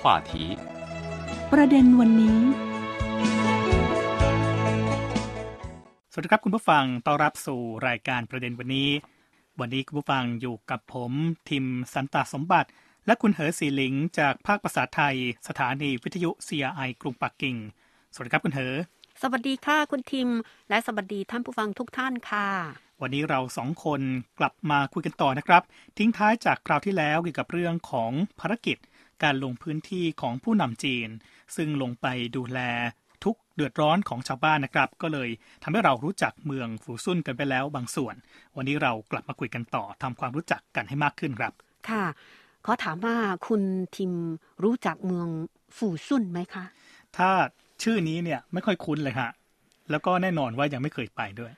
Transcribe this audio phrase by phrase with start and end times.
[0.00, 0.32] 话题
[1.52, 2.38] ประเด็นวันนี้
[6.12, 8.90] สวัสดีครับคุณผู้ฟัง ต้อนรับสู่รายการประเด็นวันนี้
[9.60, 11.12] วันนี้คุณผู้ฟังอยู่กับผม
[11.50, 11.64] ทิม
[11.94, 12.68] สันตาสมบัติ
[13.06, 15.16] และคุณเหอสีหลิง จากภาคภาษาไทย
[15.48, 17.56] สถานีวิทยุ CRI กรุงปักกิ่ง
[18.14, 18.74] สวัสดีครับคุณเหอ
[19.22, 20.28] สวัสดีค่ะคุณทิม
[20.68, 22.48] และสวัสดีท่านผู้ฟังทุกท่านค่ะ
[23.02, 24.00] วันนี้เราสองคน
[24.38, 25.62] กลับมาคุยกันต่อนะครับ
[25.98, 28.76] ทิ้งท้ายจากคราวที่แล้วเกี่ยวกับเรื่องของภารกิจ
[29.24, 31.08] การลงพื้นที่ของผู้นำจีน
[31.56, 32.60] ซึ่งลงไปดูแล
[33.24, 35.28] ทุกเดือดร้อนของชาวบ้านนะครับ ก็เลย
[35.62, 38.14] ทำให้เรารู้จักเมืองฝูซุ่นกันไปแล้วบางส่วน
[38.56, 41.52] วันนี้เรากลับมาคุยกันต่อทำความรู้จักกันให้มากขึ้นครับ
[41.90, 42.04] ค่ะ
[42.66, 43.16] ขอถามว่า
[43.48, 43.62] คุณ
[43.96, 44.12] ทิม
[44.64, 45.28] รู้จักเมือง
[45.76, 46.64] ฝูซุ่นไหมคะ
[47.16, 47.30] ถ้า
[47.82, 49.30] ชื่อนี้เนี่ยไม่ค่อยคุ้นเลยฮะ
[49.90, 51.52] แล้วก็แน่นอนว่ายังไม่เคยไปด้วย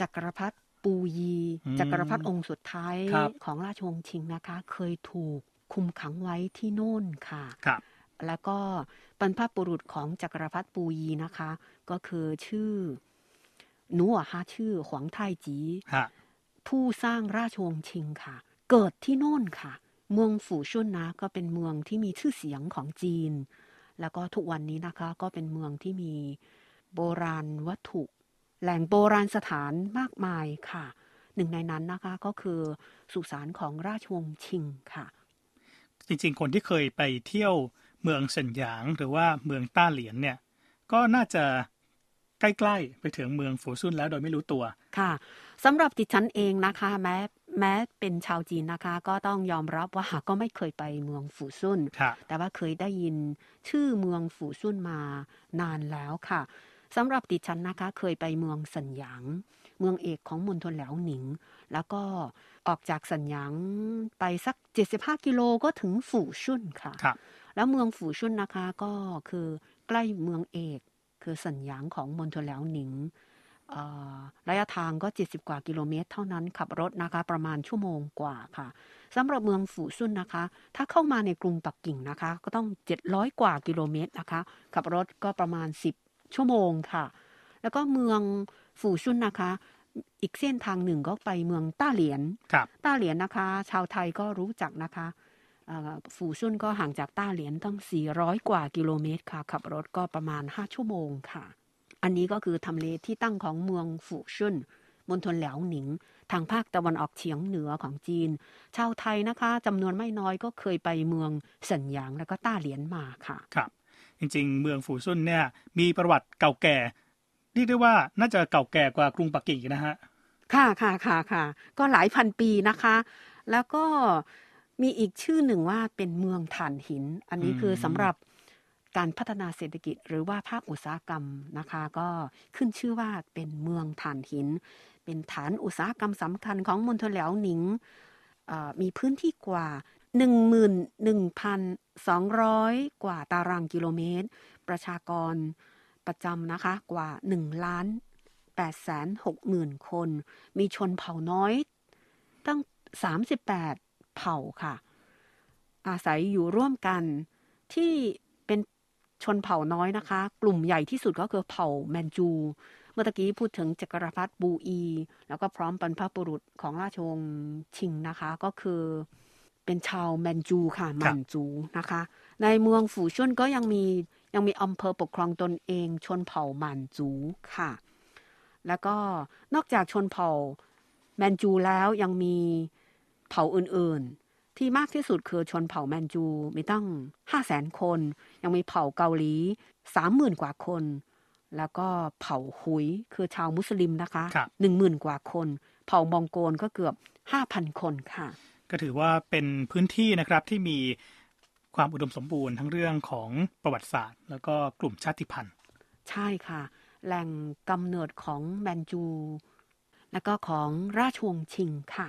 [0.00, 5.40] จักรพรรดิปูยีอืมจักรพรรดิองค์สุดท้ายครับของราชวงศ์ชิงนะคะ เคยถูก
[5.74, 7.80] คุมขังไว้ที่โน่นค่ะครับ
[8.26, 8.58] แล้วก็
[9.20, 11.50] บรรพบุรุษของจักรพรรดิปูยีนะคะ
[11.90, 12.72] ก็คือชื่อ
[13.94, 15.58] หนูอะฮะชื่อหวงไทจี
[15.94, 16.06] ฮะ
[16.66, 18.36] ผู้สร้างราชวงศ์ชิงค่ะ
[18.70, 19.72] เกิดที่โน่นค่ะ
[20.12, 23.32] เมืองฝูชุนนะก็เป็นเมืองที่มีชื่อเสียงของจีน
[24.00, 26.14] แล้วก็ทุกวันนี้นะคะ ก็เป็นเมืองที่มี
[26.94, 28.02] โบราณวัตถุ
[28.62, 30.84] แหล่งโบราณสถานมากมายค่ะ
[31.36, 32.60] หนึ่งในนั้นนะคะก็คือ
[33.12, 35.06] สุสานของราชวงศ์ชิงค่ะ
[36.08, 37.54] จริงๆ คนที่เคยไปเที่ยว
[38.02, 40.36] เมืองเซินหยาง หรือว่าเมืองต้าเหลียนเนี่ย
[40.92, 41.44] ก็น่าจะ
[42.40, 44.62] ใกล้ๆ ไปถึงเมืองฝูซุนแล้วโดยไม่รู้ตัว
[44.98, 45.12] ค่ะ
[45.64, 47.16] สำหรับดิฉันเองนะคะแม้
[47.58, 53.16] แม้เป็นชาวจีนนะคะ ก็ต้องยอมรับว่าก็ไม่เคยไปเมืองฝูซุนครับแต่ว่าเคยได้ยิน
[53.68, 55.00] ชื่อเมืองฝูซุนมา
[55.60, 56.40] นานแล้วค่ะ
[56.96, 59.22] สำหรับดิฉันนะคะเคยไปเมืองสันหยาง
[59.78, 61.24] เมืองเอกของมณฑลแหลวหนิง
[61.74, 62.02] แล้วก็
[62.68, 63.52] ออกจากสันหยาง
[64.18, 64.56] ไปสัก
[64.90, 67.16] 75 กิโลก็ถึงฝูชุนค่ะครับ
[67.54, 68.92] แล้วเมืองฝูชุนนะคะก็
[69.28, 69.46] คือ
[69.88, 70.80] ใกล้เมืองเอก
[71.22, 72.92] คือสันหยางของมณฑลแหลวหนิง
[73.70, 73.82] เอ่
[74.16, 74.18] อ
[74.48, 78.68] ระยะทางก็ 70 กว่ากิโลเมตร เท่านั้นขับรถนะคะ ประมาณชั่วโมงกว่าค่ะ
[79.16, 80.44] สำหรับเมืองฝูซุนนะคะ
[80.76, 82.66] ถ้าเข้ามาในกรุงปักกิ่งนะคะ ก็ต้อง
[83.02, 84.40] 700 กว่ากิโลเมตรนะคะ
[84.74, 85.68] ขับรถก็ประมาณ
[86.00, 87.04] 10 ชั่วโมงค่ะ
[87.62, 88.20] แล้วก็เมือง
[88.80, 89.50] ฝูซุนนะคะ
[90.22, 92.20] อีกเส้นทางหนึ่งก็ไปเมืองต้าเหลียน
[92.52, 95.06] ครับต้าเหลียนนะคะ ชาวไทยก็รู้จักนะคะ
[95.68, 97.76] เอ่อฝูซุนก็ห่างจากต้าเหลียนตั้ง
[98.12, 101.44] 400 กว่ากิโลเมตรค่ะ ขับรถก็ประมาณ 5 ชั่วโมงค่ะ
[102.02, 104.56] อันนี้ก็คือทำเลที่ตั้งของเมืองฝูซุน
[105.08, 105.86] มณฑลแหลวหนิง
[106.32, 108.30] ทางภาคตะวันออกเฉียงเหนือของจีน
[108.76, 111.30] ชาวไทยนะคะจำนวนไม่น้อยก็เคยไปเมือง
[111.70, 113.70] สันหยางแล้วก็ต้าเหลียนมาค่ะ ครับ
[114.18, 115.44] จริงๆ เมืองฝูซุนเนี่ย
[115.78, 116.76] มีประวัติเก่าแก่
[117.54, 119.94] เรียกได้ว่าน่าจะเก่าแก่กว่ากรุงปักกิ่งนะฮะ
[120.54, 121.44] ค่ะค่ะค่ะค่ะ
[121.78, 122.96] ก็หลายพันปีนะคะ
[123.50, 123.84] แล้วก็
[124.82, 128.14] มีอีกชื่อหนึ่งว่าเป็นเมืองถ่านหิน อันนี้คือสำหรับ
[128.96, 131.24] การพัฒนาเศรษฐกิจ หรือว่าภาคอุตสาหกรรม
[131.58, 132.08] นะคะ ก็
[132.56, 134.48] ขึ้นชื่อว่าเป็นเมืองถ่านหิน
[135.04, 137.60] เป็นฐานอุตสาหกรรมสำคัญของมณฑลแหลวหนิง
[138.80, 139.66] มีพื้นที่กว่า
[140.14, 144.28] 11,200 กว่าตารางกิโลเมตร
[144.68, 145.34] ประชากร
[146.06, 147.86] ประจำนะคะกว่า 1 ล้าน
[149.06, 150.08] 860,000คน
[150.58, 151.52] มีชนเผ่าน้อย
[152.46, 152.60] ตั้ง
[153.42, 154.74] 38 เผ่าค่ะ
[155.88, 157.02] อาศัยอยู่ร่วมกัน
[157.74, 157.92] ที่
[158.46, 158.58] เป็น
[159.24, 162.30] ชนเผ่าน้อยนะคะ กลุ่มใหญ่ที่สุดก็คือเผ่าแมนจู
[162.92, 164.80] เมื่อกี้พูดถึงจักรพรรดิบูอี
[165.28, 167.32] แล้วก็พร้อมบรรพบุรุษของราชวงศ์
[167.76, 168.82] ชิงนะคะ ก็คือ
[169.64, 171.44] เป็นชาวแมนจูค่ะแมนจู
[171.78, 172.00] นะคะ
[172.42, 173.84] ในเมืองฝูช่วนก็ยังมี
[174.34, 177.08] ยังมีอำเภอปกครองตนเองชนเผ่าหมันจู
[177.54, 177.70] ค่ะ
[178.66, 178.96] แล้วก็
[179.54, 180.30] นอกจากชนเผ่า
[181.18, 182.36] แมนจูแล้วยังมี
[183.30, 186.24] เผ่าอื่นๆ ที่มากที่สุดคือชนเผ่าแมนจู
[186.56, 186.84] มีตั้ง
[187.30, 188.00] ห้าแสนคน
[188.42, 189.34] ยังมีเผ่าเกาหลี
[189.94, 190.82] สามหมื่นกว่าคน
[191.56, 191.88] แล้วก็
[192.20, 195.48] เผ่าหุยคือชาวมุสลิมนะคะครับหนึ่งหมื่นกว่าคน
[195.86, 196.94] เผ่ามองโกลก็เกือบ
[197.32, 198.28] ห้าพันคนค่ะ
[198.70, 200.78] ก็ถือว่าเป็นพื้นที่นะครับที่มี
[201.76, 203.30] ความอุดมสมบูรณ์ทั้งเรื่องของ
[203.62, 205.54] ประวัติศาสตร์ แล้วก็กลุ่มชาติพันธุ์
[206.10, 206.62] ใช่ค่ะ
[207.04, 207.28] แหล่ง
[207.70, 209.04] กำเนิดของแมนจู
[210.12, 212.08] และก็ของราชวงศ์ชิงค่ะ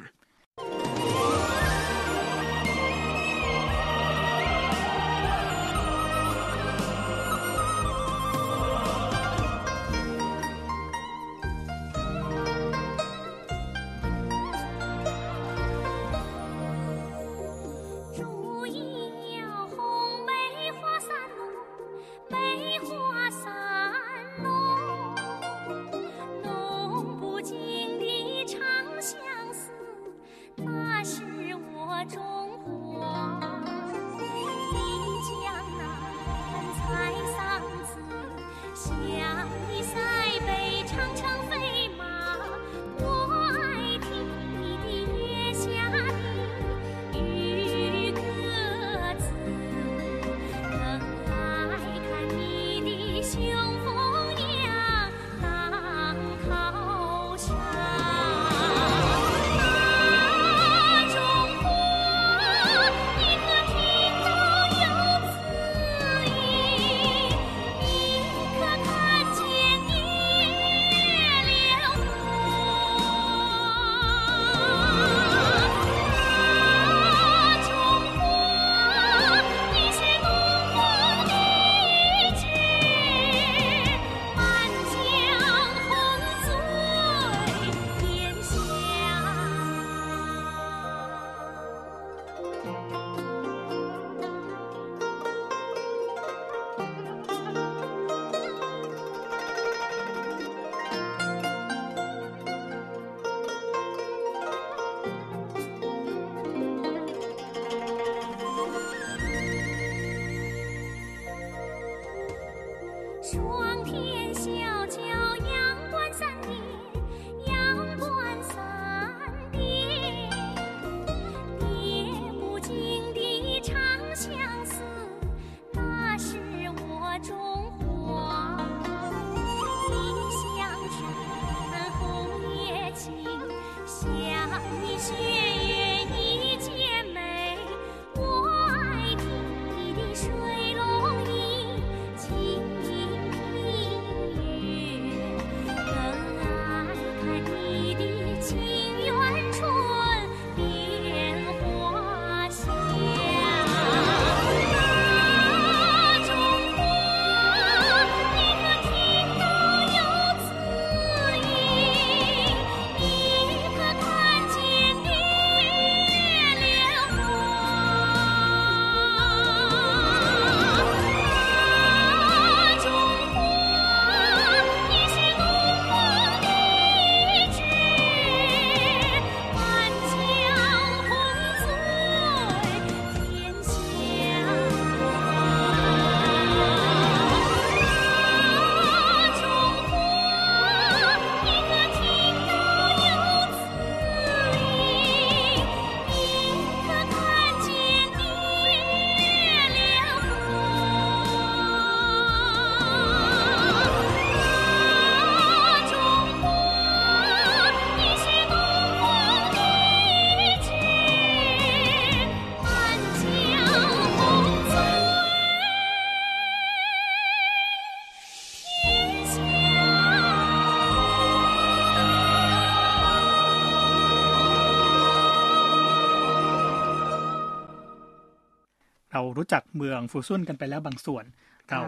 [229.36, 231.26] รารู้จักเมืองฟูซุนกันไปแล้วบางส่วน
[231.72, 231.82] เรา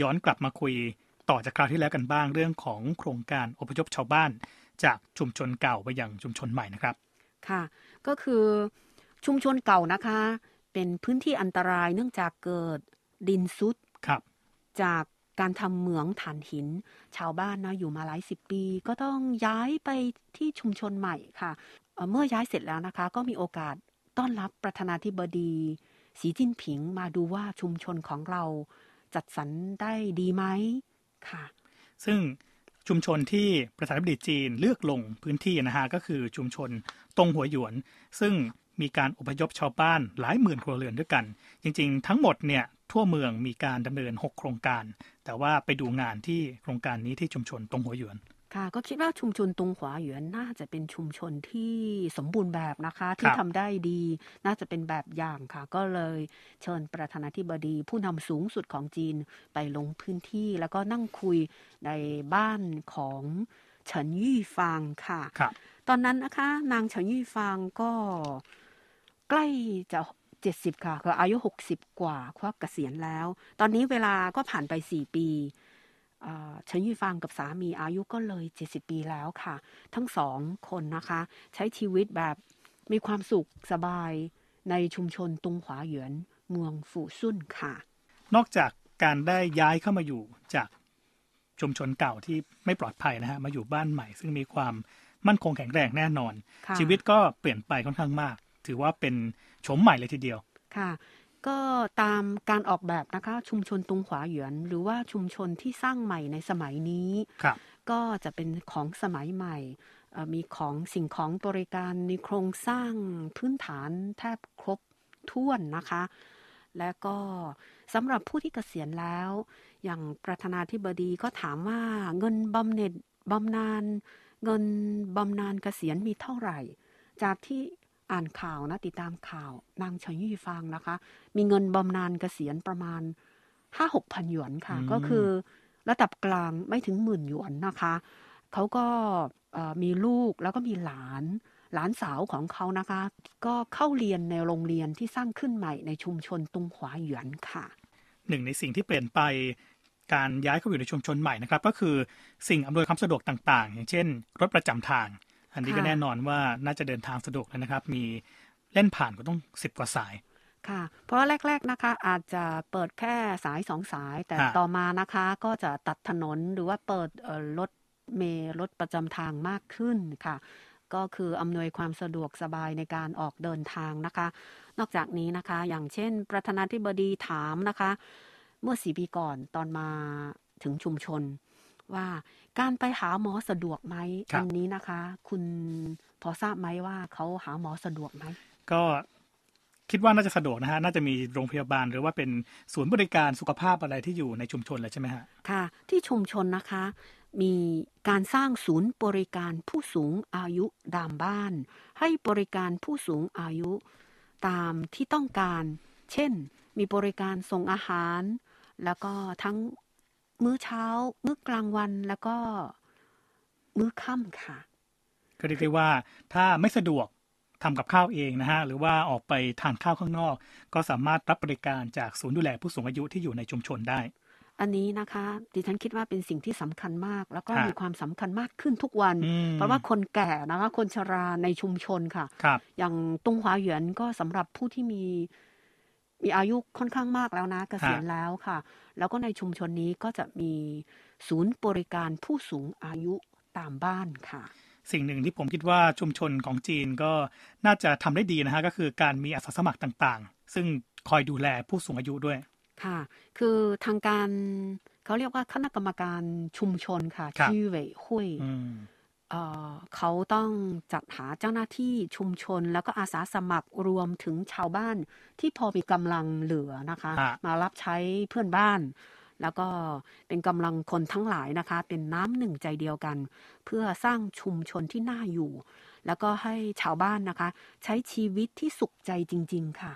[0.00, 0.74] ย้อนกลับมาคุย
[1.30, 4.30] ต่อจากคราวที่แล้วกันบ้างเรื่องของโครงการอพยพชาวบ้าน
[4.84, 6.94] จากชุมชนเก่าไปยังชุมชนใหม่นะครับ
[7.48, 7.62] ค่ะ
[8.06, 8.44] ก็คือ
[9.26, 10.20] ชุมชนเก่านะคะ
[10.72, 12.78] เป็นพื้นที่อันตรายเนื่องจากเกิด
[13.28, 14.20] ดินซุดครับ
[14.82, 15.04] จาก
[15.40, 16.66] การทำเหมืองถ่านหิน
[17.16, 19.90] ชาวบ้านนะอยู่มาหลายสิบปี ก็ต้องย้ายไป
[20.36, 21.52] ที่ชุมชนใหม่ค่ะ
[21.94, 23.74] เอ่อเมื่อย้ายเสร็จแล้วนะคะ ก็มีโอกาส
[24.18, 25.54] ต้อนรับประธานาธิบดี
[26.20, 28.42] สีจิ้นผิงมาดูว่าชุมชนของเรา
[29.14, 29.48] จัดสรร
[29.80, 30.44] ได้ดีไหม
[31.28, 31.44] ค่ะ
[32.04, 32.18] ซึ่ง
[32.88, 36.70] ชุมชนที่ประธานาธิบดีจีนเลือกลงพื้นที่นะฮะก็คือชุมชน
[37.16, 37.74] ตรงหัวหยวน
[38.20, 38.34] ซึ่ง
[38.80, 41.24] มีการอพยพชาวบ้านหลายหมื่นครัวเรือนด้วยกัน
[41.62, 44.84] จริง ๆ ทั้งหมดเนี่ยทั่วเมืองมีการดำเนิน 6 โครงการ
[45.24, 48.16] แต่ว่าไปดูงานที่โครงการนี้ที่ชุมชนตรงหัวหยวน
[48.54, 51.74] ค่ะก็คิดว่าชุมชนตรงขวาหยวนน่าจะเป็นชุมชนที่
[52.16, 54.02] สมบูรณ์แบบนะคะ ที่ครับทำได้ดี
[54.44, 56.18] น่าจะเป็นแบบอย่างค่ะ ก็เลย
[56.62, 59.16] เชิญประธานาธิบดีผู้นำสูงสุดของจีน
[59.54, 61.38] ไปลงพื้นที่ แล้วก็นั่งคุย
[61.86, 61.90] ใน
[62.34, 62.60] บ้าน
[62.94, 63.22] ของ
[63.86, 65.52] เฉินยี่ฟางค่ะครับ
[65.88, 67.92] ตอนนั้นนะคะ นางเฉินยี่ฟางก็
[69.30, 69.46] ใกล้
[69.92, 70.00] จะ
[70.42, 73.26] เจ็ดสิบค่ะคืออายุหกสิบกว่าเพราะเกษียณแล้ว
[73.60, 75.61] ตอนนี้เวลาก็ผ่านไปสี่ปีอ่า
[76.66, 79.54] เฉินยี่ฟางกับสามีอายุก็เลยเจ็ดสิบปีแล้วค่ะ
[79.94, 80.38] ทั้งสอง
[80.70, 81.20] คนนะคะ
[81.54, 82.36] ใช้ชีวิตแบบ
[82.92, 84.12] มีความสุขสบาย
[84.70, 86.12] ในชุมชนตุงหวาหยวน
[86.50, 87.74] เมืองฝูซุ่นค่ะ
[88.34, 88.70] นอกจาก
[89.02, 90.22] การได้ย้ายเข้ามาอยู่
[90.54, 90.68] จาก
[91.60, 92.36] ชุมชนเก่าที่
[92.66, 94.74] ไม่ปลอดภัยนะฮะมาอยู่บ้านใหม่ ซึ่งมีความ
[95.28, 96.34] มั่นคงแข็งแรงแน่นอน
[96.66, 98.36] ค่ะชีวิตก็เปลี่ยนไปค่อนข้างมาก
[98.66, 99.14] ถือว่าเป็น
[99.62, 100.38] โฉมใหม่เลยทีเดียว
[100.76, 100.90] ค่ะ
[101.48, 101.58] ก็
[102.02, 107.10] ตามการออกแบบนะคะชุมชนตุงขวาหยวน หรือว่าชุมชนที่สร้างใหม่ในสมัยนี้
[107.42, 107.56] ครับ
[107.90, 109.56] ก็จะเป็นของสมัยใหม่
[110.12, 112.92] เอ่อมีของสิ่งของบริการมีโครงสร้าง
[113.36, 114.78] พื้นฐานแทบครบ
[115.30, 116.02] ถ้วนนะคะ
[116.78, 117.16] และก็
[117.94, 119.30] สำหรับผู้ที่เกษียณแล้ว
[119.84, 121.80] อย่างประธานาธิบดีก็ถามว่า
[122.18, 122.92] เงินบำเหน็จ
[123.32, 123.84] บำนาญ
[124.44, 124.64] เงิน
[125.16, 126.58] บำนาญเกษียณมีเท่าไหร่
[127.22, 127.60] จากที่
[128.12, 129.52] อ่านข่าวนะติดตามข่าว
[129.82, 130.94] นางเฉยยี่ฟางนะคะ
[131.36, 133.02] มีเงินบำนาญเกษียณประมาณ
[133.76, 135.26] ห้าหกพันหยวนค่ะอืมก็คือ
[135.90, 137.94] ระดับกลางไม่ถึงหมื่นหยวนนะคะ
[138.52, 138.86] เขาก็
[139.52, 141.24] เอ่อมีลูกแล้วก็มีหลาน
[141.74, 143.00] หลานสาวของเขานะคะ
[143.46, 147.64] ก็เข้าเรียนในโรงเรียนที่สร้างขึ้นใหม่ในชุมชนตุงหวาหยวนค่ะ
[148.28, 149.20] หนึ่งในสิ่งที่เปลี่ยนไป
[150.14, 151.94] การย้ายเข้าอยู่ในชุมชนใหม่นะครับ ก็คือ
[152.48, 154.06] สิ่งอำนวยความสะดวกต่าง ๆ อย่างเช่น
[154.40, 155.08] รถประจำทาง
[155.54, 158.02] อันนี้ก็ค่ะแน่นอนว่าน่าจะเดินทางสะดวกเลยนะครับ มี
[158.74, 160.14] เล่นผ่านก็ต้องสิบกว่าสาย
[160.68, 167.70] ค่ะ เพราะแรก ๆนะคะอาจจะเปิดแค่สายสองสาย แต่ฮะต่อมานะคะก็จะตัดถนนหรือว่าเปิดเอ่อรถ
[168.16, 170.36] เมล์รถประจำทางมากขึ้นค่ะ
[170.94, 174.26] ก็คืออำนวยความสะดวกสบายในการออกเดินทางนะคะ
[174.78, 177.90] นอกจากนี้นะคะ อย่างเช่น ประธานาธิบดีถามนะคะ
[178.62, 179.88] เมื่อสี่ปีก่อนตอนมา
[180.62, 181.22] ถึงชุมชน
[181.94, 182.06] ว่า
[182.58, 183.96] การไปหาหมอสะดวกไหม
[184.32, 185.42] ครับ อันี้นะคะ คุณ
[186.22, 188.24] พอทราบไหมว่าเขาหาหมอสะดวกไหม
[188.70, 188.82] ก็
[189.90, 192.30] คิดว่าน่าจะสะดวกนะฮะ น่าจะมีโรงพยาบาลหรือว่าเป็น
[192.74, 196.84] ศูนย์บริการสุขภาพอะไรที่อยู่ในชุมชนเลยใช่ไหมฮะ ค่ะ ที่ชุมชนนะคะ
[197.42, 197.54] มี
[198.08, 201.52] การสร้างศูนย์บริการผู้สูงอายุดามบ้าน
[201.98, 203.72] ให้บริการผู้สูงอายุ
[204.46, 205.64] ตามที่ต้องการ
[206.12, 206.32] เช่น
[206.78, 208.22] มีบริการส่งอาหาร
[208.84, 209.56] แล้วก็ทั้ง
[210.44, 210.84] มื้อเช้า
[211.24, 212.36] มื้อกลางวันแล้วก็
[213.78, 214.58] มื้อค่ำค่ะ
[215.38, 215.88] ก็เรียกได้ว่า
[216.34, 217.06] ถ้าไม่สะดวก
[217.62, 220.34] ทำกับข้าวเองนะฮะหรือว่าออกไปทานข้าวข้างนอก
[220.74, 224.00] ก็สามารถรับบริการจากศูนย์ดูแลผู้สูงอายุที่อยู่ในชุมชนได้
[224.60, 232.94] อันนี้นะคะดิฉันคิดว่าเป็นสิ่งที่สำคัญมาก แล้วก็ฮะมีความสำคัญมากขึ้นทุกวันอืมเพราะว่าคนแก่นะคะคนชราในชุมชนค่ะครับอย่าง
[233.24, 235.04] ตงหวาหยวนก็สำหรับผู้ที่มี
[236.24, 238.58] มีอายุค่อนข้างมากแล้วนะเกษียณแล้วค่ะ
[238.98, 240.52] แล้วก็ในชุมชนนี้ก็จะมี
[241.28, 243.14] ศูนย์บริการผู้สูงอายุ
[243.58, 244.42] ตามบ้านค่ะ
[244.92, 247.12] สิ่งหนึ่งที่ผมคิดว่าชุมชนของจีนก็
[247.66, 250.66] น่าจะทำได้ดีนะฮะก็คือการมีอาสาสมัครต่างๆ ซึ่ง
[251.08, 252.38] คอยดูแลผู้สูงอายุด้วย
[252.84, 252.98] ค่ะ
[253.38, 254.28] คือทางการ
[255.04, 256.22] เขาเรียกว่าคณะกรรมการ
[256.58, 258.70] ชุมชนค่ะครับที่เหวยหุยอืม
[259.32, 260.50] เอ่อเขาต้อง
[260.92, 264.96] จัดหาเจ้าหน้าที่ชุมชน แล้วก็อาสาสมัครรวมถึงชาวบ้าน
[265.40, 267.96] ที่พอมีกำลังเหลือนะคะฮะมารับใช้
[268.30, 268.80] เพื่อนบ้าน
[269.42, 269.66] แล้วก็
[270.28, 273.16] เป็นกำลังคนทั้งหลายนะคะ เป็นน้ำหนึ่งใจเดียวกัน
[273.64, 275.52] เพื่อสร้างชุมชนที่น่าอยู่
[276.06, 277.48] แล้วก็ให้ชาวบ้านนะคะ
[277.84, 279.92] ใช้ชีวิตที่สุขใจจริง ๆ ค่ะ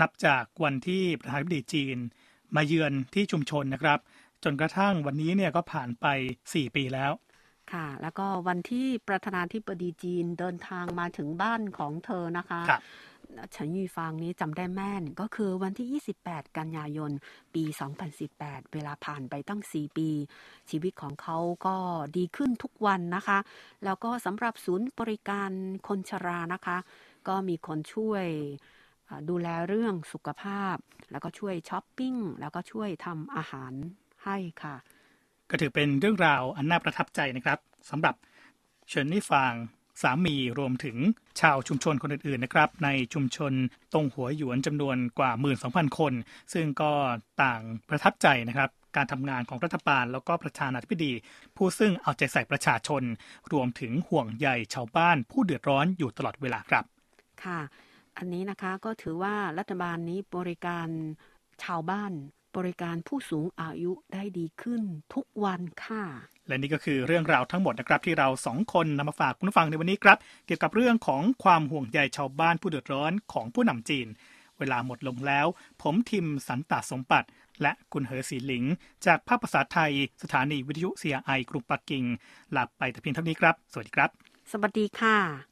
[0.00, 1.98] นับจากวันที่ประธานาธิบดีจีน
[2.56, 3.98] มาเยือนที่ชุมชนนะครับ
[4.44, 6.06] จนกระทั่งวันนี้เนี่ยก็ผ่านไป
[6.44, 7.12] 4 ปีแล้ว
[7.72, 12.82] ค่ะ แล้วก็วันที่ประธานาธิบดีจีนเดินทางมาถึงบ้านของเธอนะคะครับ
[13.54, 17.10] ฉันยูฟางนี้จำได้แม่นก็คือวันที่ 28 กันยายน
[17.54, 17.64] ปี
[18.18, 20.08] 2018 เวลาผ่านไปตั้ง 4 ปี
[20.70, 21.76] ชีวิตของเขาก็
[22.16, 23.38] ดีขึ้นทุกวันนะคะ
[23.84, 25.50] แล้วก็สำหรับศูนย์บริการ
[25.88, 26.78] คนชรานะคะ
[27.28, 28.79] ก็มีคนช่วยอ่า
[29.30, 30.76] ดูแลเรื่องสุขภาพ
[31.10, 33.72] แล้วก็ช่วยช้อปปิ้ง แล้วก็ช่วยทำอาหาร
[34.24, 34.76] ให้ค่ะ
[35.50, 37.58] ก็ถือเป็นเรื่องราวอันน่าประทับใจนะครับ
[37.90, 38.14] สำหรับ
[38.88, 39.54] เฉินนี่ฟาง
[40.02, 40.96] สามีรวมถึง
[41.40, 43.52] ชาวชุมชนคนอื่นๆนะครับ ในชุมชน
[43.92, 45.30] ตรงหัวหยวนจำนวนกว่า
[45.64, 46.12] 12,000 คน
[46.52, 46.92] ซึ่งก็
[47.42, 51.12] ต่างประทับใจนะครับการทำงานของรัฐบาลแล้วก็ประธานาธิบดี
[51.56, 53.02] ผู้ซึ่งเอาใจใส่ประชาชน
[53.52, 56.84] รวมถึงห่วงใยชาวบ้านผู้เดือดร้อนอยู่ตลอดเวลาครับ
[57.44, 57.60] ค่ะ
[58.18, 60.88] อันนี้นะคะก็ถือว่ารัฐบาลนี้บริการ
[61.64, 62.12] ชาวบ้าน
[62.56, 64.82] บริการผู้สูงอายุได้ดีขึ้น
[65.14, 66.04] ทุกวันค่ะ
[66.48, 74.06] และนี่ก็คือเรื่องราวทั้งหมดนะครับที่เราสองคนนำมาฝากคุณผู้ฟังในวันนี้ครับ เกี่ยวกับเรื่องของความห่วงใยชาวบ้านผู้เดือดร้อนของผู้นำจีน
[74.58, 75.46] เวลาหมดลงแล้ว
[75.82, 77.24] ผมทิมสันตาสมปัต
[77.62, 78.64] และคุณเหอสีหลิง
[79.06, 79.92] จากภาคภาษาไทย
[80.22, 82.04] สถานีวิทยุ CRI กรุงปักกิ่ง
[82.56, 84.10] ลาไปแต่เพียงเท่านี้ครับ สวัสดีครับ
[84.52, 85.49] สวัสดีค่ะ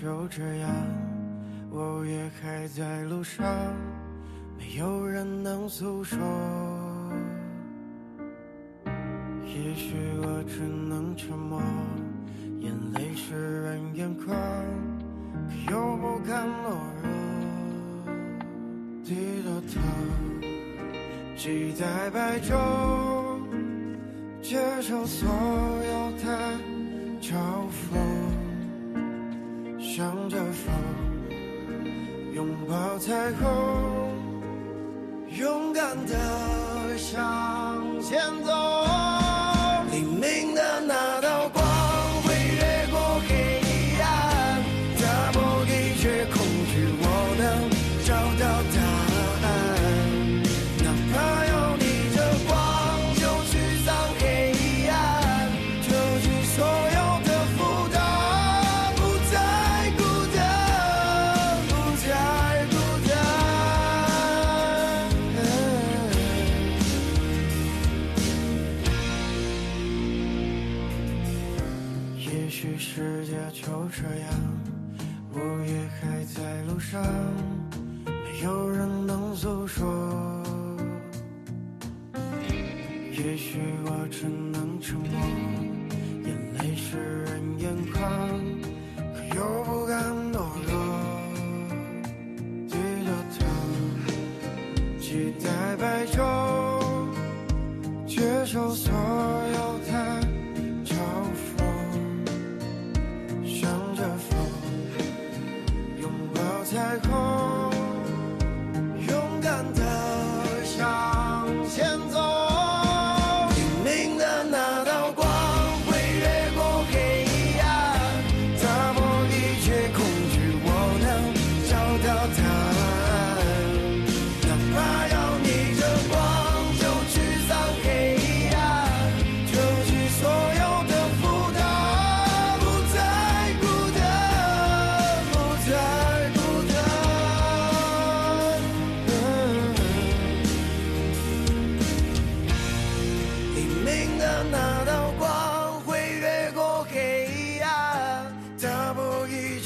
[0.00, 0.70] 就这样，
[1.72, 3.44] 我也还在路上，
[4.56, 6.16] 没有人能诉说。
[9.44, 11.60] 也许我只能沉默，
[12.60, 14.36] 眼泪湿润眼眶，
[15.66, 17.10] 可又不敢懦弱。
[19.02, 19.80] 低着头，
[21.36, 22.54] 期待白昼，
[24.40, 26.52] 接受所有的
[27.20, 27.34] 嘲
[27.72, 28.27] 讽。
[29.98, 30.72] 向着风，
[32.32, 33.48] 拥抱彩虹，
[35.36, 38.97] 勇敢的向前走。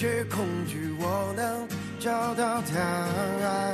[0.02, 1.68] 却恐惧我能
[2.00, 3.71] 找到答案。